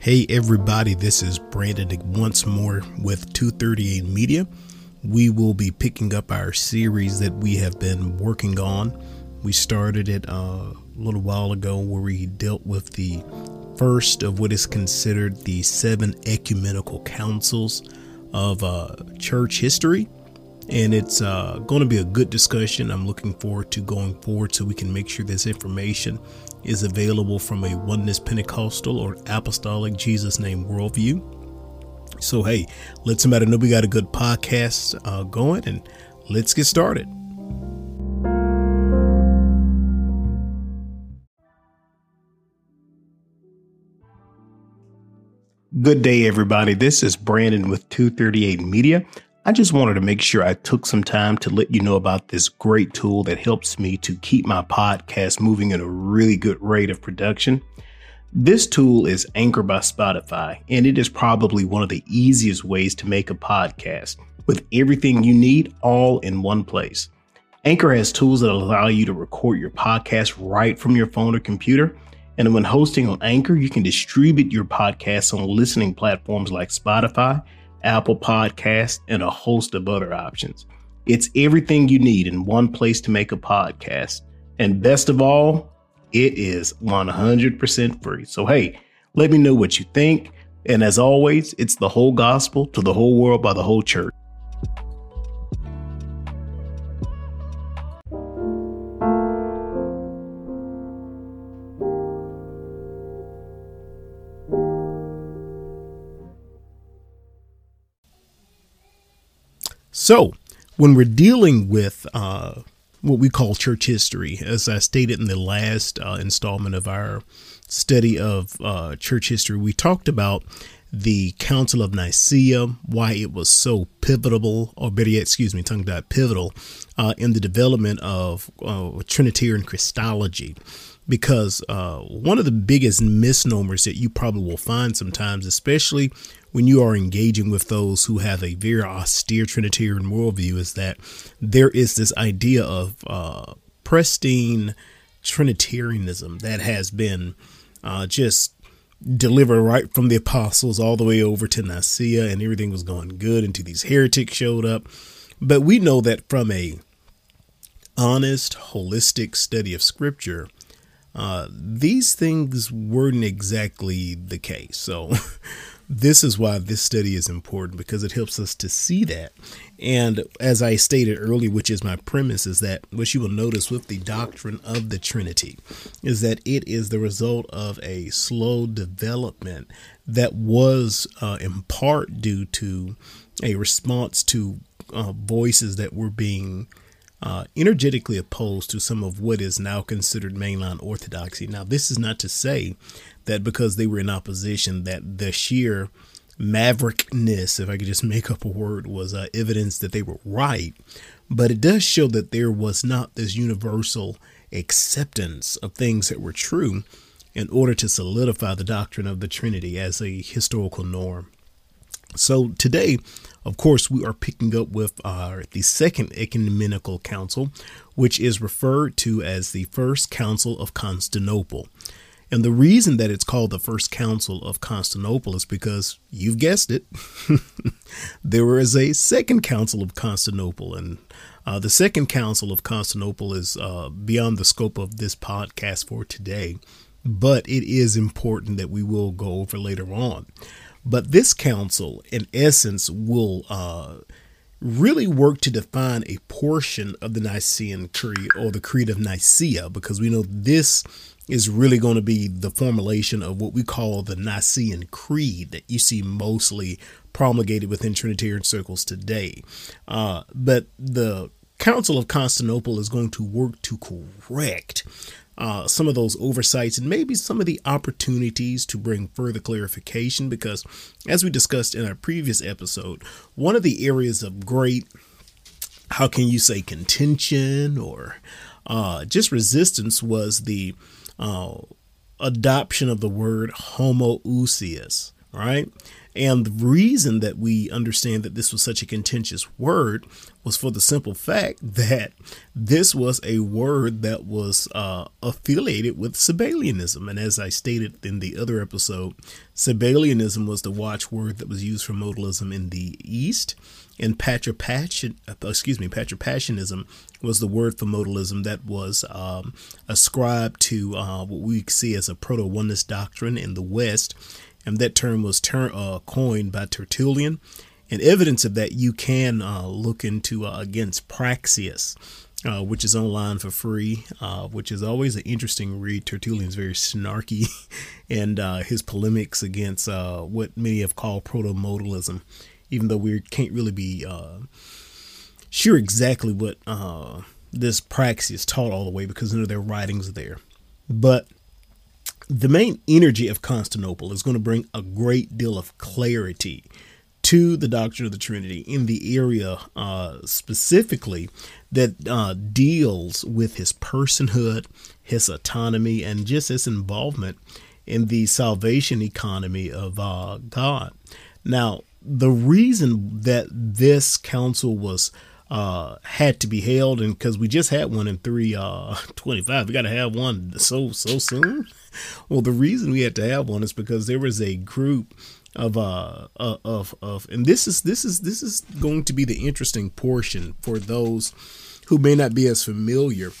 [0.00, 4.46] Hey everybody, this is Brandon once more with 238 Media.
[5.02, 8.96] We will be picking up our series that we have been working on.
[9.42, 13.24] We started it uh, a little while ago where we dealt with the
[13.76, 17.82] first of what is considered the seven ecumenical councils
[18.32, 20.08] of uh, church history.
[20.70, 22.90] And it's uh, going to be a good discussion.
[22.90, 26.20] I'm looking forward to going forward so we can make sure this information
[26.62, 31.36] is available from a oneness Pentecostal or apostolic Jesus name worldview.
[32.22, 32.66] So, hey,
[33.04, 35.88] let somebody know we got a good podcast uh, going and
[36.28, 37.08] let's get started.
[45.80, 46.74] Good day, everybody.
[46.74, 49.06] This is Brandon with 238 Media.
[49.48, 52.28] I just wanted to make sure I took some time to let you know about
[52.28, 56.58] this great tool that helps me to keep my podcast moving at a really good
[56.60, 57.62] rate of production.
[58.30, 62.94] This tool is Anchor by Spotify, and it is probably one of the easiest ways
[62.96, 67.08] to make a podcast with everything you need all in one place.
[67.64, 71.40] Anchor has tools that allow you to record your podcast right from your phone or
[71.40, 71.96] computer.
[72.36, 77.42] And when hosting on Anchor, you can distribute your podcast on listening platforms like Spotify
[77.84, 80.66] Apple Podcast, and a host of other options.
[81.06, 84.20] It's everything you need in one place to make a podcast.
[84.58, 85.70] And best of all,
[86.12, 88.24] it is 100% free.
[88.24, 88.78] So, hey,
[89.14, 90.32] let me know what you think.
[90.66, 94.12] And as always, it's the whole gospel to the whole world by the whole church.
[110.08, 110.32] So,
[110.78, 112.62] when we're dealing with uh,
[113.02, 117.20] what we call church history, as I stated in the last uh, installment of our
[117.68, 120.44] study of uh, church history, we talked about
[120.90, 125.84] the Council of Nicaea, why it was so pivotal, or better yet, excuse me, tongue
[125.84, 126.54] tied pivotal,
[126.96, 130.56] uh, in the development of uh, Trinitarian Christology.
[131.06, 136.10] Because uh, one of the biggest misnomers that you probably will find sometimes, especially
[136.52, 140.96] when you are engaging with those who have a very austere Trinitarian worldview, is that
[141.40, 143.54] there is this idea of uh,
[143.84, 144.74] pristine
[145.22, 147.34] Trinitarianism that has been
[147.84, 148.54] uh, just
[149.16, 153.18] delivered right from the apostles all the way over to Nicaea, and everything was going
[153.18, 154.88] good until these heretics showed up.
[155.40, 156.78] But we know that from a
[157.96, 160.48] honest, holistic study of Scripture,
[161.14, 164.76] uh, these things weren't exactly the case.
[164.76, 165.12] So,
[165.88, 169.32] this is why this study is important because it helps us to see that.
[169.78, 173.70] And as I stated earlier, which is my premise, is that what you will notice
[173.70, 175.58] with the doctrine of the Trinity
[176.02, 179.70] is that it is the result of a slow development
[180.06, 182.96] that was uh, in part due to
[183.42, 184.60] a response to
[184.92, 186.66] uh, voices that were being
[187.22, 191.46] uh, energetically opposed to some of what is now considered mainline orthodoxy.
[191.46, 192.76] Now, this is not to say
[193.24, 195.88] that because they were in opposition, that the sheer
[196.38, 200.20] maverickness, if I could just make up a word, was uh, evidence that they were
[200.24, 200.74] right.
[201.30, 204.16] But it does show that there was not this universal
[204.52, 206.84] acceptance of things that were true
[207.34, 211.30] in order to solidify the doctrine of the Trinity as a historical norm.
[212.16, 212.98] So today,
[213.48, 217.50] of course, we are picking up with our the second ecumenical council,
[217.94, 221.66] which is referred to as the First Council of Constantinople.
[222.30, 226.70] And the reason that it's called the First Council of Constantinople is because you've guessed
[226.70, 226.84] it,
[228.22, 230.98] there was a second Council of Constantinople, and
[231.46, 236.04] uh, the Second Council of Constantinople is uh, beyond the scope of this podcast for
[236.04, 236.58] today,
[237.02, 240.26] but it is important that we will go over later on.
[240.88, 243.98] But this council, in essence, will uh,
[244.60, 249.68] really work to define a portion of the Nicene Creed or the Creed of Nicaea,
[249.68, 250.82] because we know this
[251.28, 255.64] is really going to be the formulation of what we call the Nicene Creed that
[255.68, 256.78] you see mostly
[257.12, 259.42] promulgated within Trinitarian circles today.
[259.86, 264.84] Uh, but the Council of Constantinople is going to work to correct
[265.38, 270.28] uh, some of those oversights and maybe some of the opportunities to bring further clarification.
[270.28, 270.64] Because,
[271.08, 273.02] as we discussed in our previous episode,
[273.36, 274.86] one of the areas of great,
[275.92, 278.16] how can you say, contention or
[278.66, 280.74] uh, just resistance was the
[281.18, 281.54] uh,
[282.20, 285.70] adoption of the word homoousios, right?
[286.18, 290.04] And the reason that we understand that this was such a contentious word
[290.42, 292.12] was for the simple fact that
[292.56, 297.08] this was a word that was uh, affiliated with Sabellianism.
[297.08, 299.14] And as I stated in the other episode,
[299.54, 303.54] Sabellianism was the watchword that was used for modalism in the East,
[304.00, 305.88] and Patripassian, excuse me,
[307.20, 309.54] was the word for modalism that was um,
[309.88, 314.14] ascribed to uh, what we see as a proto oneness doctrine in the West
[314.68, 317.40] and that term was ter- uh, coined by Tertullian.
[317.90, 321.96] And evidence of that you can uh, look into uh, against Praxeas,
[322.44, 326.04] uh, which is online for free, uh, which is always an interesting read.
[326.04, 327.46] Tertullian's very snarky,
[328.10, 332.20] and uh, his polemics against what many have called proto-modalism,
[332.70, 334.04] even though we can't really be
[335.48, 336.58] sure exactly what
[337.52, 340.36] this Praxeas taught all the way because none of their writings are there.
[340.90, 341.26] But
[342.28, 346.64] the main energy of Constantinople is going to bring a great deal of clarity
[347.22, 351.28] to the doctrine of the Trinity in the area uh, specifically
[351.72, 354.66] that uh, deals with his personhood,
[355.02, 357.38] his autonomy, and just his involvement
[357.86, 360.92] in the salvation economy of uh, God.
[361.44, 365.10] Now, the reason that this council was
[365.50, 369.42] uh, had to be held, and because we just had one in three uh, twenty
[369.42, 371.66] five, we got to have one so so soon.
[372.28, 375.14] Well, the reason we had to have one is because there was a group
[375.56, 379.24] of uh, uh of of and this is this is this is going to be
[379.24, 381.32] the interesting portion for those
[381.86, 383.32] who may not be as familiar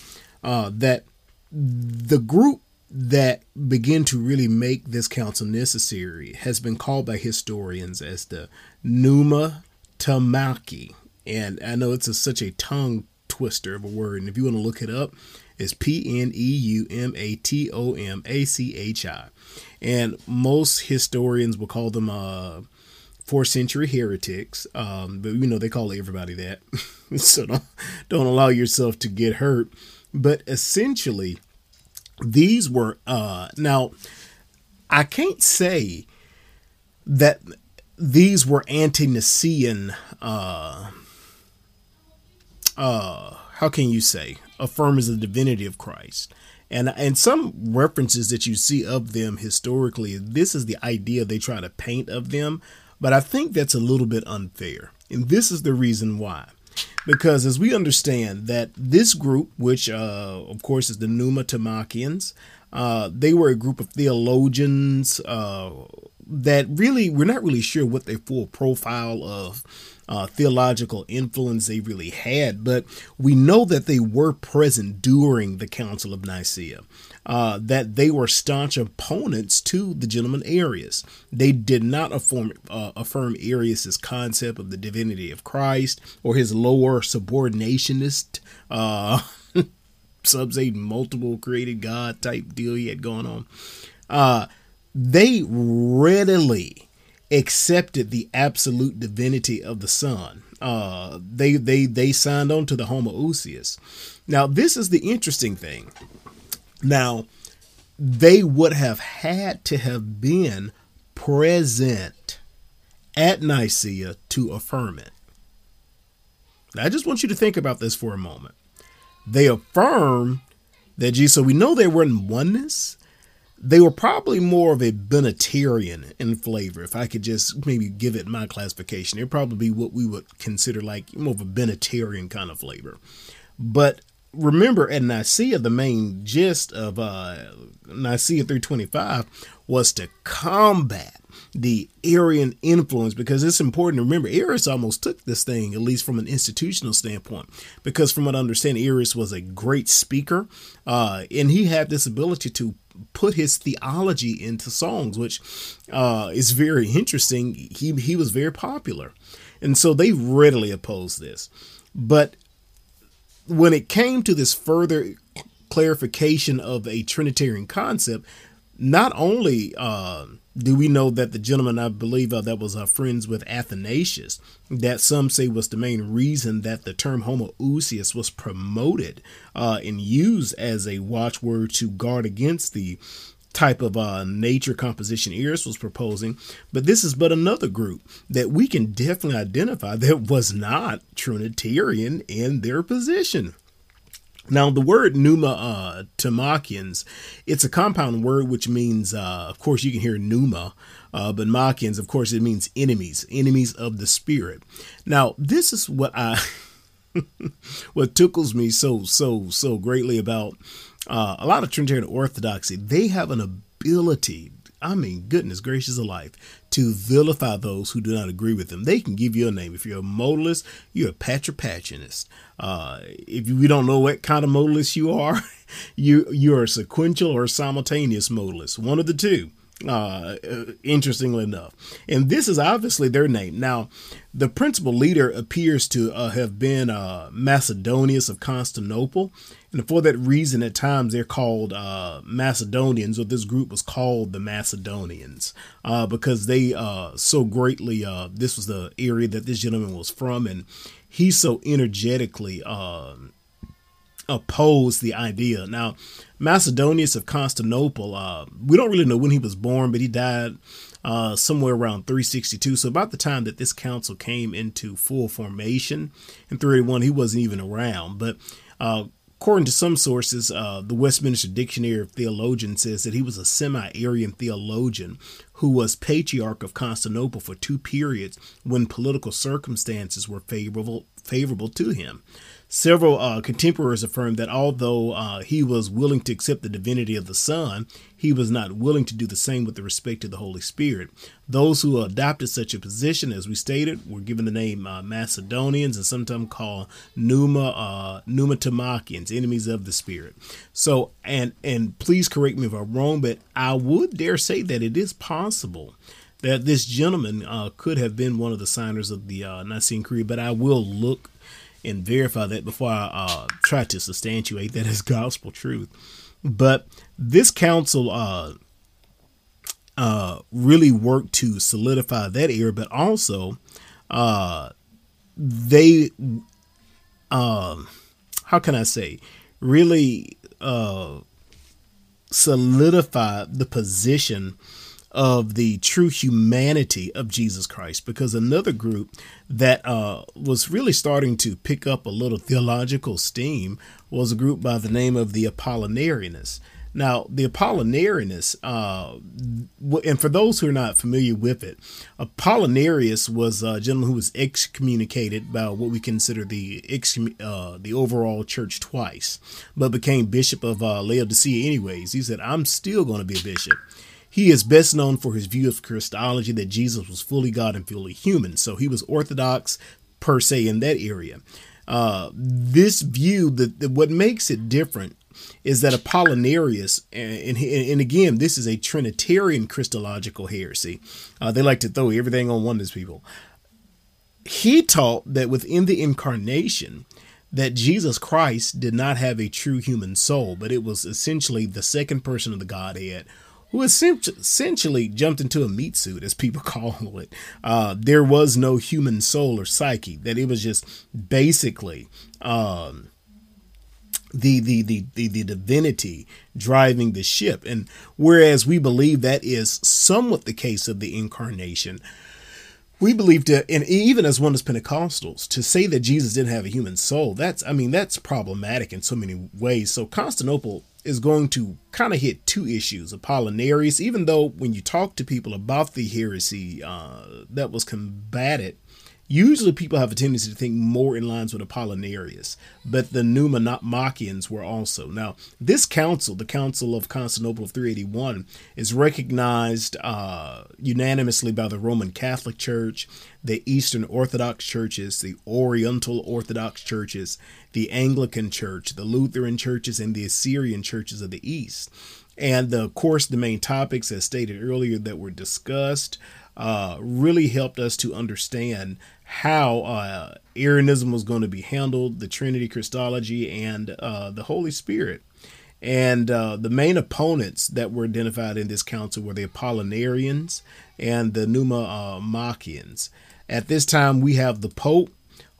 [0.42, 1.04] uh that
[1.52, 8.00] the group that begin to really make this council necessary has been called by historians
[8.00, 8.48] as the
[8.82, 9.64] Pneuma
[9.98, 10.94] Tamaki.
[11.28, 14.20] And I know it's a, such a tongue twister of a word.
[14.20, 15.14] And if you want to look it up,
[15.58, 19.28] it's P N E U M A T O M A C H I.
[19.82, 22.62] And most historians will call them uh,
[23.24, 24.66] fourth century heretics.
[24.74, 26.60] Um, but you know, they call everybody that.
[27.16, 27.62] so don't,
[28.08, 29.68] don't allow yourself to get hurt.
[30.14, 31.38] But essentially,
[32.24, 33.92] these were uh, now
[34.90, 36.06] I can't say
[37.06, 37.40] that
[37.98, 40.90] these were anti-Nicene uh
[42.78, 46.34] uh how can you say affirms the divinity of Christ.
[46.70, 51.38] And and some references that you see of them historically, this is the idea they
[51.38, 52.60] try to paint of them,
[53.00, 54.92] but I think that's a little bit unfair.
[55.10, 56.48] And this is the reason why.
[57.06, 62.34] Because as we understand that this group, which uh, of course is the Pneumatomachians,
[62.70, 65.70] uh, they were a group of theologians uh,
[66.26, 69.64] that really we're not really sure what their full profile of
[70.08, 72.84] uh, theological influence they really had, but
[73.18, 76.80] we know that they were present during the Council of Nicaea.
[77.26, 81.04] Uh, that they were staunch opponents to the gentleman Arius.
[81.30, 86.54] They did not affirm, uh, affirm Arius's concept of the divinity of Christ or his
[86.54, 88.40] lower subordinationist
[88.70, 89.20] uh,
[90.22, 93.46] subs a multiple created God type deal he had going on.
[94.08, 94.46] Uh,
[94.94, 96.87] they readily
[97.30, 100.42] accepted the absolute divinity of the Son.
[100.60, 103.78] Uh, they they they signed on to the homoousios.
[104.26, 105.90] Now this is the interesting thing.
[106.82, 107.26] Now
[107.98, 110.72] they would have had to have been
[111.14, 112.38] present
[113.16, 115.10] at Nicaea to affirm it.
[116.74, 118.54] Now, I just want you to think about this for a moment.
[119.26, 120.42] They affirm
[120.96, 121.34] that Jesus.
[121.34, 122.97] So we know they were in oneness
[123.60, 126.82] they were probably more of a Binitarian in flavor.
[126.82, 130.38] If I could just maybe give it my classification, it'd probably be what we would
[130.38, 132.98] consider like more of a Binitarian kind of flavor.
[133.58, 134.00] But
[134.32, 137.52] remember, at Nicaea, the main gist of uh,
[137.86, 139.26] Nicaea 325
[139.66, 141.16] was to combat
[141.54, 146.04] the Arian influence because it's important to remember Arius almost took this thing, at least
[146.04, 147.48] from an institutional standpoint,
[147.82, 150.46] because from what I understand, Arius was a great speaker
[150.86, 152.74] uh, and he had this ability to
[153.12, 155.40] put his theology into songs, which
[155.92, 157.54] uh, is very interesting.
[157.54, 159.12] He he was very popular,
[159.60, 161.50] and so they readily opposed this.
[161.94, 162.36] But
[163.46, 165.14] when it came to this further
[165.70, 168.24] clarification of a Trinitarian concept,
[168.78, 172.86] not only uh, do we know that the gentleman I believe uh, that was uh,
[172.86, 178.30] friends with Athanasius, that some say was the main reason that the term homoousios was
[178.30, 179.22] promoted
[179.54, 182.98] uh, and used as a watchword to guard against the
[183.52, 186.38] type of uh, nature composition Arius was proposing.
[186.72, 192.20] But this is but another group that we can definitely identify that was not Trinitarian
[192.28, 193.54] in their position.
[194.50, 197.04] Now, the word pneuma uh, Tamachians,
[197.46, 200.74] it's a compound word which means, uh, of course, you can hear pneuma,
[201.12, 204.62] uh, but Machians, of course, it means enemies, enemies of the spirit.
[205.06, 206.38] Now, this is what I,
[207.92, 210.54] what tickles me so, so, so greatly about
[211.06, 212.76] uh, a lot of Trinitarian orthodoxy.
[212.76, 216.32] They have an ability I mean, goodness gracious alive,
[216.70, 218.84] to vilify those who do not agree with them.
[218.84, 219.74] They can give you a name.
[219.74, 222.26] If you're a modalist, you're a patripatchinist.
[222.60, 225.42] Uh, if you don't know what kind of modalist you are,
[225.96, 229.50] you you're a sequential or simultaneous modalist, one of the two
[229.86, 230.36] uh,
[230.82, 231.74] interestingly enough.
[232.08, 233.60] And this is obviously their name.
[233.60, 233.88] Now,
[234.34, 239.32] the principal leader appears to uh, have been uh, Macedonius of Constantinople.
[239.72, 244.32] And for that reason, at times they're called uh, Macedonians, or this group was called
[244.32, 245.52] the Macedonians,
[245.84, 250.10] uh, because they uh, so greatly, uh, this was the area that this gentleman was
[250.10, 250.64] from, and
[251.08, 253.32] he so energetically um,
[254.28, 255.66] opposed the idea.
[255.66, 255.96] Now,
[256.38, 260.58] Macedonius of Constantinople, uh, we don't really know when he was born, but he died
[261.04, 262.76] uh, somewhere around 362.
[262.76, 266.12] So about the time that this council came into full formation
[266.50, 268.18] in 381, he wasn't even around.
[268.18, 268.36] But
[268.78, 269.04] uh,
[269.40, 273.44] according to some sources, uh, the Westminster Dictionary of Theologians says that he was a
[273.44, 275.18] semi-Arian theologian
[275.54, 281.90] who was patriarch of Constantinople for two periods when political circumstances were favorable favorable to
[281.90, 282.22] him.
[282.70, 287.24] Several uh, contemporaries affirmed that although uh, he was willing to accept the divinity of
[287.24, 290.60] the Son, he was not willing to do the same with respect to the Holy
[290.60, 291.08] Spirit.
[291.48, 295.96] Those who adopted such a position, as we stated, were given the name uh, Macedonians
[295.96, 300.34] and sometimes called Numa uh, Pneumatomachians, enemies of the Spirit.
[300.74, 304.82] So, and and please correct me if I'm wrong, but I would dare say that
[304.82, 305.94] it is possible
[306.42, 310.02] that this gentleman uh, could have been one of the signers of the uh, Nicene
[310.02, 311.30] Creed, but I will look
[311.88, 315.88] and verify that before I uh, try to substantiate that as gospel truth.
[316.44, 316.86] But
[317.18, 318.54] this council uh,
[319.96, 323.58] uh, really worked to solidify that area, but also
[324.10, 324.70] uh,
[325.36, 326.10] they,
[327.30, 327.88] um,
[328.44, 329.18] how can I say,
[329.60, 331.18] really uh,
[332.30, 334.56] solidify the position
[335.10, 339.10] of the true humanity of Jesus Christ because another group
[339.48, 343.78] that uh, was really starting to pick up a little theological steam
[344.10, 346.60] was a group by the name of the Apollinarianists.
[346.94, 349.18] Now, the Apollinarianists, uh,
[350.04, 351.78] and for those who are not familiar with it,
[352.18, 356.82] Apollinarius was a gentleman who was excommunicated by what we consider the
[357.40, 359.38] uh, the overall church twice,
[359.76, 362.12] but became bishop of uh, Laodicea anyways.
[362.12, 363.78] He said, "I'm still going to be a bishop."
[364.30, 367.88] He is best known for his view of Christology that Jesus was fully God and
[367.88, 368.56] fully human.
[368.56, 369.78] So he was orthodox
[370.20, 371.40] per se in that area.
[371.86, 375.16] Uh, this view, that what makes it different
[375.64, 381.00] is that Apollinarius, and, and, and, again, this is a Trinitarian Christological heresy.
[381.40, 383.24] Uh, they like to throw everything on oneness people.
[384.44, 387.06] He taught that within the incarnation,
[387.52, 391.82] that Jesus Christ did not have a true human soul, but it was essentially the
[391.82, 393.26] second person of the Godhead
[393.70, 397.32] who essentially jumped into a meat suit, as people call it.
[397.62, 400.86] Uh, there was no human soul or psyche; that it was just
[401.28, 402.08] basically
[402.40, 403.10] um,
[404.32, 407.64] the, the the the the divinity driving the ship.
[407.64, 412.00] And whereas we believe that is somewhat the case of the incarnation,
[413.00, 416.64] we believe to, and even as one as Pentecostals, to say that Jesus didn't have
[416.64, 419.90] a human soul, that's, I mean, that's problematic in so many ways.
[419.90, 424.80] So Constantinople is going to kind of hit two issues Apollinarius, even though when you
[424.80, 428.76] talk to people about the heresy uh, that was combated
[429.30, 434.48] Usually people have a tendency to think more in lines with Apollinarius, but the Pneumatomachians
[434.48, 435.06] were also.
[435.06, 441.78] Now, this council, the Council of Constantinople of 381, is recognized uh, unanimously by the
[441.78, 443.06] Roman Catholic Church,
[443.44, 447.36] the Eastern Orthodox churches, the Oriental Orthodox churches,
[447.72, 451.90] the Anglican Church, the Lutheran churches, and the Assyrian churches of the East.
[452.38, 456.16] And of course, the main topics, as stated earlier, that were discussed
[456.58, 458.96] uh, really helped us to understand
[459.28, 464.70] how uh, Arianism was going to be handled, the Trinity Christology, and uh, the Holy
[464.70, 465.20] Spirit.
[465.82, 470.62] And uh, the main opponents that were identified in this council were the Apollinarians
[470.98, 473.10] and the Pneumachians.
[473.50, 475.10] At this time, we have the Pope,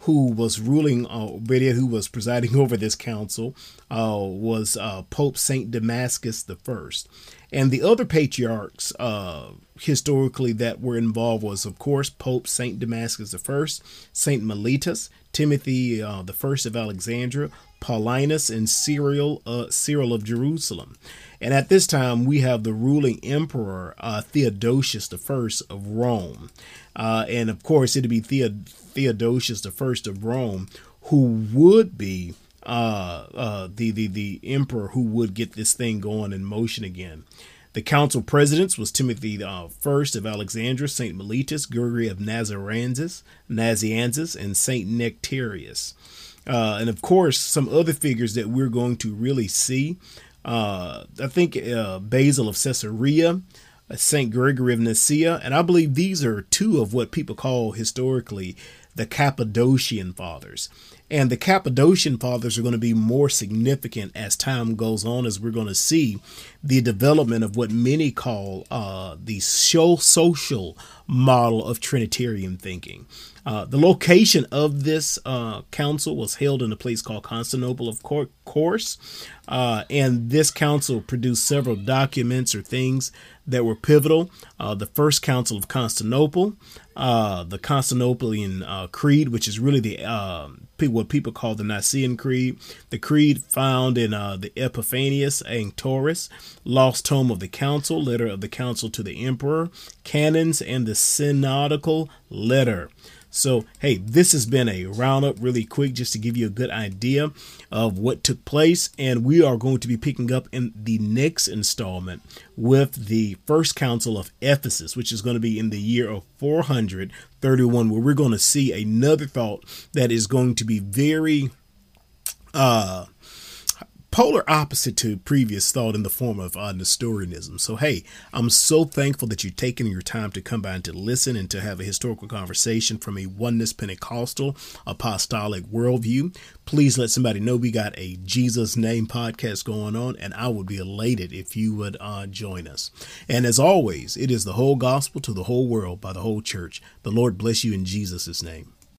[0.00, 3.54] who was ruling, uh, who was presiding over this council,
[3.90, 7.06] uh, was uh, Pope Saint Damasus the First,
[7.52, 13.34] and the other patriarchs uh, historically that were involved was, of course, Pope Saint Damasus
[13.34, 17.50] I, Saint Mellitus, Timothy uh, the First of Alexandria,
[17.80, 20.96] Paulinus, and Cyril, uh, Cyril of Jerusalem.
[21.40, 26.50] And at this time, we have the ruling emperor uh, Theodosius I of Rome.
[26.96, 29.70] Uh, and of course, it'd be Theodosius I
[30.10, 30.68] of Rome
[31.02, 32.34] who would be
[32.68, 37.24] uh, uh, the, the, the emperor who would get this thing going in motion again.
[37.72, 41.16] The council presidents was Timothy uh, I of Alexandria, St.
[41.16, 44.86] Mellitus, Gregory of Nazianzus, Nazianzus, and St.
[44.88, 45.94] Nectarius.
[46.46, 49.96] Uh, and of course, some other figures that we're going to really see.
[50.44, 53.40] Uh, I think uh, Basil of Caesarea,
[53.94, 54.30] St.
[54.30, 58.56] Gregory of Nicaea, and I believe these are two of what people call historically
[58.98, 60.68] the Cappadocian fathers.
[61.10, 65.40] And the Cappadocian fathers are going to be more significant as time goes on, as
[65.40, 66.20] we're going to see
[66.62, 70.76] the development of what many call uh, the social
[71.06, 73.06] model of Trinitarian thinking.
[73.46, 78.02] Uh, the location of this uh, council was held in a place called Constantinople, of
[78.02, 78.98] course,
[79.46, 83.10] uh, and this council produced several documents or things
[83.48, 84.30] that were pivotal.
[84.60, 86.54] Uh, the First Council of Constantinople,
[86.94, 89.98] uh, the Constantinopolitan uh, Creed, which is really the
[90.86, 92.56] what people call the Nicene Creed,
[92.90, 96.14] the creed found in the Epiphanius Sanctorum,
[96.64, 99.70] Lost Tome of the Council, Letter of the Council to the Emperor,
[100.04, 102.90] Canons, and the Synodical Letter.
[103.38, 106.70] So, hey, this has been a roundup really quick just to give you a good
[106.70, 107.30] idea
[107.70, 108.90] of what took place.
[108.98, 112.22] And we are going to be picking up in the next installment
[112.56, 116.24] with the First Council of Ephesus, which is going to be in the year of
[116.38, 121.50] 431, where we're going to see another thought that is going to be very
[122.54, 123.04] uh
[124.18, 127.56] polar opposite to previous thought in the form of uh, Nestorianism.
[127.56, 130.92] So, hey, I'm so thankful that you've taken your time to come by and to
[130.92, 134.56] listen and to have a historical conversation from a oneness Pentecostal
[134.88, 136.36] apostolic worldview.
[136.64, 140.66] Please let somebody know we got a Jesus Name podcast going on, and I would
[140.66, 142.90] be elated if you would uh, join us.
[143.28, 146.42] And as always, it is the whole gospel to the whole world by the whole
[146.42, 146.82] church.
[147.04, 148.72] The Lord bless you in Jesus' name.